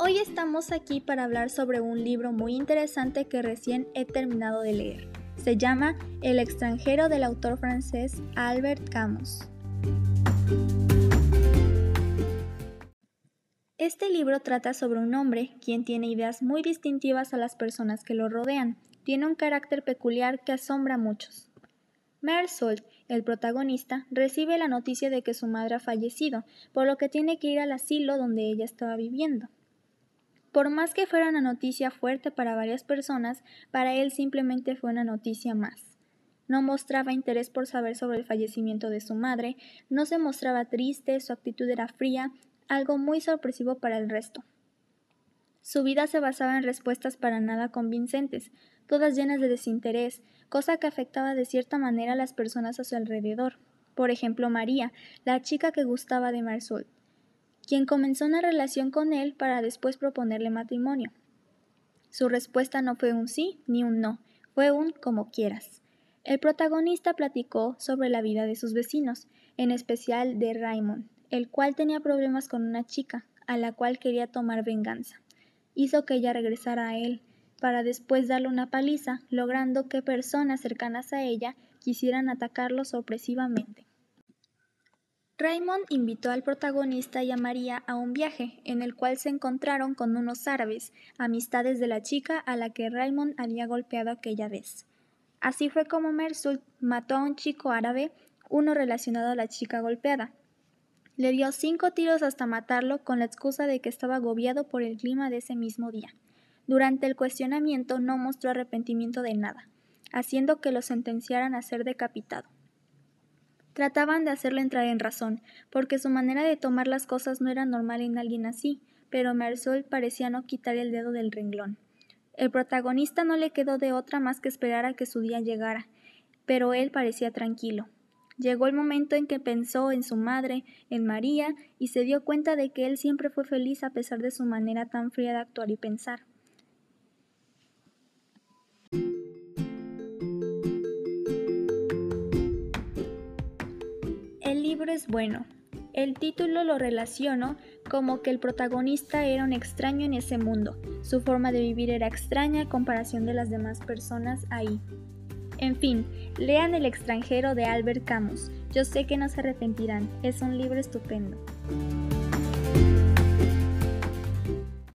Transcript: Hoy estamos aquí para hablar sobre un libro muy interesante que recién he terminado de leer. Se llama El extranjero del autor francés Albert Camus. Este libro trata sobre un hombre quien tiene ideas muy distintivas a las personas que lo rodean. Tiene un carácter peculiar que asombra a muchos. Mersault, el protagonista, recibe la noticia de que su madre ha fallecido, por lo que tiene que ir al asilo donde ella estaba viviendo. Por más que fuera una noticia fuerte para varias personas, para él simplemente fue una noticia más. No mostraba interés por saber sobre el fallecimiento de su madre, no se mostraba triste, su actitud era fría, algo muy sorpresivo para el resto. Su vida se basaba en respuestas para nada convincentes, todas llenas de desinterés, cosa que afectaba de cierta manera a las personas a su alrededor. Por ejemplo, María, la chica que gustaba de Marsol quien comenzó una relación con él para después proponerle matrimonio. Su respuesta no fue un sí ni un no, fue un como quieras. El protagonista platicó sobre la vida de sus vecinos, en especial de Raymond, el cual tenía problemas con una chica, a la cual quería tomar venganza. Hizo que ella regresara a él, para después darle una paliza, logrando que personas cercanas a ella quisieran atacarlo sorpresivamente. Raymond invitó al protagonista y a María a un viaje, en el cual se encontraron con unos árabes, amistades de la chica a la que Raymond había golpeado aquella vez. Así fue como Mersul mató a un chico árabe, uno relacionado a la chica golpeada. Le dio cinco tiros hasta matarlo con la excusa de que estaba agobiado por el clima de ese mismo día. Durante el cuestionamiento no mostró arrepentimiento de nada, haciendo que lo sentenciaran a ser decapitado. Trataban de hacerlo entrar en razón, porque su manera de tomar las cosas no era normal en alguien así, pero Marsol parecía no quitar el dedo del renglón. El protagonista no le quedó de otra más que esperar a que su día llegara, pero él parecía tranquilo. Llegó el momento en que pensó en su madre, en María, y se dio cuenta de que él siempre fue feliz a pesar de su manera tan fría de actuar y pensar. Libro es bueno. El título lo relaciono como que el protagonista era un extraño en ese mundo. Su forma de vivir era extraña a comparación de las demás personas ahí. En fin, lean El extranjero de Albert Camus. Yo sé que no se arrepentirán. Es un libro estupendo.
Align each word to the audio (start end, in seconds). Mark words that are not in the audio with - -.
Hoy 0.00 0.18
estamos 0.18 0.70
aquí 0.70 1.00
para 1.00 1.24
hablar 1.24 1.50
sobre 1.50 1.80
un 1.80 2.04
libro 2.04 2.30
muy 2.30 2.54
interesante 2.54 3.24
que 3.24 3.42
recién 3.42 3.88
he 3.94 4.04
terminado 4.04 4.62
de 4.62 4.72
leer. 4.72 5.08
Se 5.36 5.56
llama 5.56 5.98
El 6.22 6.38
extranjero 6.38 7.08
del 7.08 7.24
autor 7.24 7.58
francés 7.58 8.22
Albert 8.36 8.90
Camus. 8.90 9.40
Este 13.76 14.08
libro 14.08 14.38
trata 14.38 14.72
sobre 14.72 15.00
un 15.00 15.12
hombre 15.16 15.56
quien 15.60 15.84
tiene 15.84 16.06
ideas 16.06 16.42
muy 16.42 16.62
distintivas 16.62 17.34
a 17.34 17.36
las 17.36 17.56
personas 17.56 18.04
que 18.04 18.14
lo 18.14 18.28
rodean. 18.28 18.76
Tiene 19.02 19.26
un 19.26 19.34
carácter 19.34 19.82
peculiar 19.82 20.44
que 20.44 20.52
asombra 20.52 20.94
a 20.94 20.98
muchos. 20.98 21.50
Mersault, 22.20 22.84
el 23.08 23.24
protagonista, 23.24 24.06
recibe 24.12 24.58
la 24.58 24.68
noticia 24.68 25.10
de 25.10 25.22
que 25.22 25.34
su 25.34 25.48
madre 25.48 25.74
ha 25.74 25.80
fallecido, 25.80 26.44
por 26.72 26.86
lo 26.86 26.96
que 26.96 27.08
tiene 27.08 27.40
que 27.40 27.48
ir 27.48 27.58
al 27.58 27.72
asilo 27.72 28.16
donde 28.16 28.48
ella 28.48 28.64
estaba 28.64 28.94
viviendo. 28.94 29.48
Por 30.52 30.70
más 30.70 30.94
que 30.94 31.06
fuera 31.06 31.28
una 31.28 31.40
noticia 31.40 31.90
fuerte 31.90 32.30
para 32.30 32.54
varias 32.54 32.82
personas, 32.82 33.44
para 33.70 33.94
él 33.94 34.10
simplemente 34.12 34.76
fue 34.76 34.90
una 34.90 35.04
noticia 35.04 35.54
más. 35.54 35.98
No 36.46 36.62
mostraba 36.62 37.12
interés 37.12 37.50
por 37.50 37.66
saber 37.66 37.94
sobre 37.94 38.18
el 38.18 38.24
fallecimiento 38.24 38.88
de 38.88 39.02
su 39.02 39.14
madre, 39.14 39.56
no 39.90 40.06
se 40.06 40.18
mostraba 40.18 40.64
triste, 40.64 41.20
su 41.20 41.34
actitud 41.34 41.68
era 41.68 41.88
fría, 41.88 42.32
algo 42.68 42.96
muy 42.96 43.20
sorpresivo 43.20 43.76
para 43.76 43.98
el 43.98 44.08
resto. 44.08 44.42
Su 45.60 45.82
vida 45.82 46.06
se 46.06 46.20
basaba 46.20 46.56
en 46.56 46.62
respuestas 46.62 47.18
para 47.18 47.40
nada 47.40 47.68
convincentes, 47.68 48.50
todas 48.86 49.14
llenas 49.14 49.40
de 49.42 49.48
desinterés, 49.48 50.22
cosa 50.48 50.78
que 50.78 50.86
afectaba 50.86 51.34
de 51.34 51.44
cierta 51.44 51.76
manera 51.76 52.14
a 52.14 52.16
las 52.16 52.32
personas 52.32 52.80
a 52.80 52.84
su 52.84 52.96
alrededor. 52.96 53.58
Por 53.94 54.10
ejemplo, 54.10 54.48
María, 54.48 54.92
la 55.26 55.42
chica 55.42 55.72
que 55.72 55.84
gustaba 55.84 56.32
de 56.32 56.42
Marsol 56.42 56.86
quien 57.68 57.84
comenzó 57.84 58.24
una 58.24 58.40
relación 58.40 58.90
con 58.90 59.12
él 59.12 59.34
para 59.34 59.60
después 59.60 59.98
proponerle 59.98 60.48
matrimonio. 60.48 61.12
Su 62.08 62.30
respuesta 62.30 62.80
no 62.80 62.96
fue 62.96 63.12
un 63.12 63.28
sí 63.28 63.60
ni 63.66 63.84
un 63.84 64.00
no, 64.00 64.20
fue 64.54 64.70
un 64.70 64.92
como 64.92 65.30
quieras. 65.30 65.82
El 66.24 66.38
protagonista 66.38 67.12
platicó 67.12 67.76
sobre 67.78 68.08
la 68.08 68.22
vida 68.22 68.46
de 68.46 68.56
sus 68.56 68.72
vecinos, 68.72 69.28
en 69.58 69.70
especial 69.70 70.38
de 70.38 70.54
Raymond, 70.54 71.10
el 71.28 71.50
cual 71.50 71.76
tenía 71.76 72.00
problemas 72.00 72.48
con 72.48 72.66
una 72.66 72.84
chica, 72.84 73.26
a 73.46 73.58
la 73.58 73.72
cual 73.72 73.98
quería 73.98 74.26
tomar 74.26 74.64
venganza. 74.64 75.20
Hizo 75.74 76.06
que 76.06 76.14
ella 76.14 76.32
regresara 76.32 76.88
a 76.88 76.96
él, 76.96 77.20
para 77.60 77.82
después 77.82 78.28
darle 78.28 78.48
una 78.48 78.70
paliza, 78.70 79.20
logrando 79.28 79.88
que 79.88 80.00
personas 80.00 80.62
cercanas 80.62 81.12
a 81.12 81.22
ella 81.22 81.54
quisieran 81.80 82.30
atacarlo 82.30 82.86
sorpresivamente. 82.86 83.87
Raymond 85.40 85.84
invitó 85.90 86.32
al 86.32 86.42
protagonista 86.42 87.22
y 87.22 87.30
a 87.30 87.36
María 87.36 87.84
a 87.86 87.94
un 87.94 88.12
viaje, 88.12 88.58
en 88.64 88.82
el 88.82 88.96
cual 88.96 89.18
se 89.18 89.28
encontraron 89.28 89.94
con 89.94 90.16
unos 90.16 90.48
árabes, 90.48 90.92
amistades 91.16 91.78
de 91.78 91.86
la 91.86 92.02
chica 92.02 92.40
a 92.40 92.56
la 92.56 92.70
que 92.70 92.90
Raymond 92.90 93.34
había 93.38 93.68
golpeado 93.68 94.10
aquella 94.10 94.48
vez. 94.48 94.84
Así 95.40 95.68
fue 95.68 95.84
como 95.84 96.10
Mersul 96.10 96.60
mató 96.80 97.14
a 97.14 97.22
un 97.22 97.36
chico 97.36 97.70
árabe, 97.70 98.10
uno 98.50 98.74
relacionado 98.74 99.30
a 99.30 99.36
la 99.36 99.46
chica 99.46 99.80
golpeada. 99.80 100.32
Le 101.16 101.30
dio 101.30 101.52
cinco 101.52 101.92
tiros 101.92 102.24
hasta 102.24 102.46
matarlo 102.46 103.04
con 103.04 103.20
la 103.20 103.26
excusa 103.26 103.68
de 103.68 103.80
que 103.80 103.88
estaba 103.88 104.16
agobiado 104.16 104.66
por 104.66 104.82
el 104.82 104.96
clima 104.96 105.30
de 105.30 105.36
ese 105.36 105.54
mismo 105.54 105.92
día. 105.92 106.16
Durante 106.66 107.06
el 107.06 107.14
cuestionamiento 107.14 108.00
no 108.00 108.18
mostró 108.18 108.50
arrepentimiento 108.50 109.22
de 109.22 109.34
nada, 109.34 109.68
haciendo 110.12 110.60
que 110.60 110.72
lo 110.72 110.82
sentenciaran 110.82 111.54
a 111.54 111.62
ser 111.62 111.84
decapitado. 111.84 112.48
Trataban 113.78 114.24
de 114.24 114.32
hacerlo 114.32 114.60
entrar 114.60 114.88
en 114.88 114.98
razón, 114.98 115.40
porque 115.70 116.00
su 116.00 116.10
manera 116.10 116.42
de 116.42 116.56
tomar 116.56 116.88
las 116.88 117.06
cosas 117.06 117.40
no 117.40 117.48
era 117.48 117.64
normal 117.64 118.00
en 118.00 118.18
alguien 118.18 118.44
así, 118.44 118.82
pero 119.08 119.36
Marsol 119.36 119.84
parecía 119.84 120.30
no 120.30 120.46
quitar 120.46 120.76
el 120.76 120.90
dedo 120.90 121.12
del 121.12 121.30
renglón. 121.30 121.78
El 122.34 122.50
protagonista 122.50 123.22
no 123.22 123.36
le 123.36 123.50
quedó 123.50 123.78
de 123.78 123.92
otra 123.92 124.18
más 124.18 124.40
que 124.40 124.48
esperar 124.48 124.84
a 124.84 124.94
que 124.94 125.06
su 125.06 125.20
día 125.20 125.38
llegara, 125.38 125.86
pero 126.44 126.74
él 126.74 126.90
parecía 126.90 127.30
tranquilo. 127.30 127.86
Llegó 128.36 128.66
el 128.66 128.72
momento 128.72 129.14
en 129.14 129.28
que 129.28 129.38
pensó 129.38 129.92
en 129.92 130.02
su 130.02 130.16
madre, 130.16 130.64
en 130.90 131.06
María, 131.06 131.54
y 131.78 131.86
se 131.86 132.00
dio 132.00 132.24
cuenta 132.24 132.56
de 132.56 132.70
que 132.70 132.84
él 132.84 132.98
siempre 132.98 133.30
fue 133.30 133.44
feliz 133.44 133.84
a 133.84 133.90
pesar 133.90 134.18
de 134.18 134.32
su 134.32 134.44
manera 134.44 134.86
tan 134.86 135.12
fría 135.12 135.30
de 135.30 135.38
actuar 135.38 135.70
y 135.70 135.76
pensar. 135.76 136.24
Libro 144.54 144.90
es 144.92 145.06
bueno. 145.06 145.44
El 145.92 146.14
título 146.14 146.64
lo 146.64 146.78
relaciono 146.78 147.56
como 147.88 148.22
que 148.22 148.30
el 148.30 148.38
protagonista 148.38 149.26
era 149.26 149.44
un 149.44 149.52
extraño 149.52 150.06
en 150.06 150.14
ese 150.14 150.38
mundo. 150.38 150.80
Su 151.02 151.20
forma 151.20 151.52
de 151.52 151.60
vivir 151.60 151.90
era 151.90 152.06
extraña 152.06 152.62
a 152.62 152.68
comparación 152.68 153.26
de 153.26 153.34
las 153.34 153.50
demás 153.50 153.80
personas 153.80 154.46
ahí. 154.50 154.80
En 155.58 155.76
fin, 155.76 156.06
lean 156.38 156.74
El 156.74 156.86
extranjero 156.86 157.54
de 157.54 157.64
Albert 157.64 158.04
Camus. 158.04 158.50
Yo 158.72 158.84
sé 158.84 159.06
que 159.06 159.16
no 159.16 159.28
se 159.28 159.40
arrepentirán. 159.40 160.08
Es 160.22 160.40
un 160.40 160.56
libro 160.56 160.78
estupendo. 160.78 161.36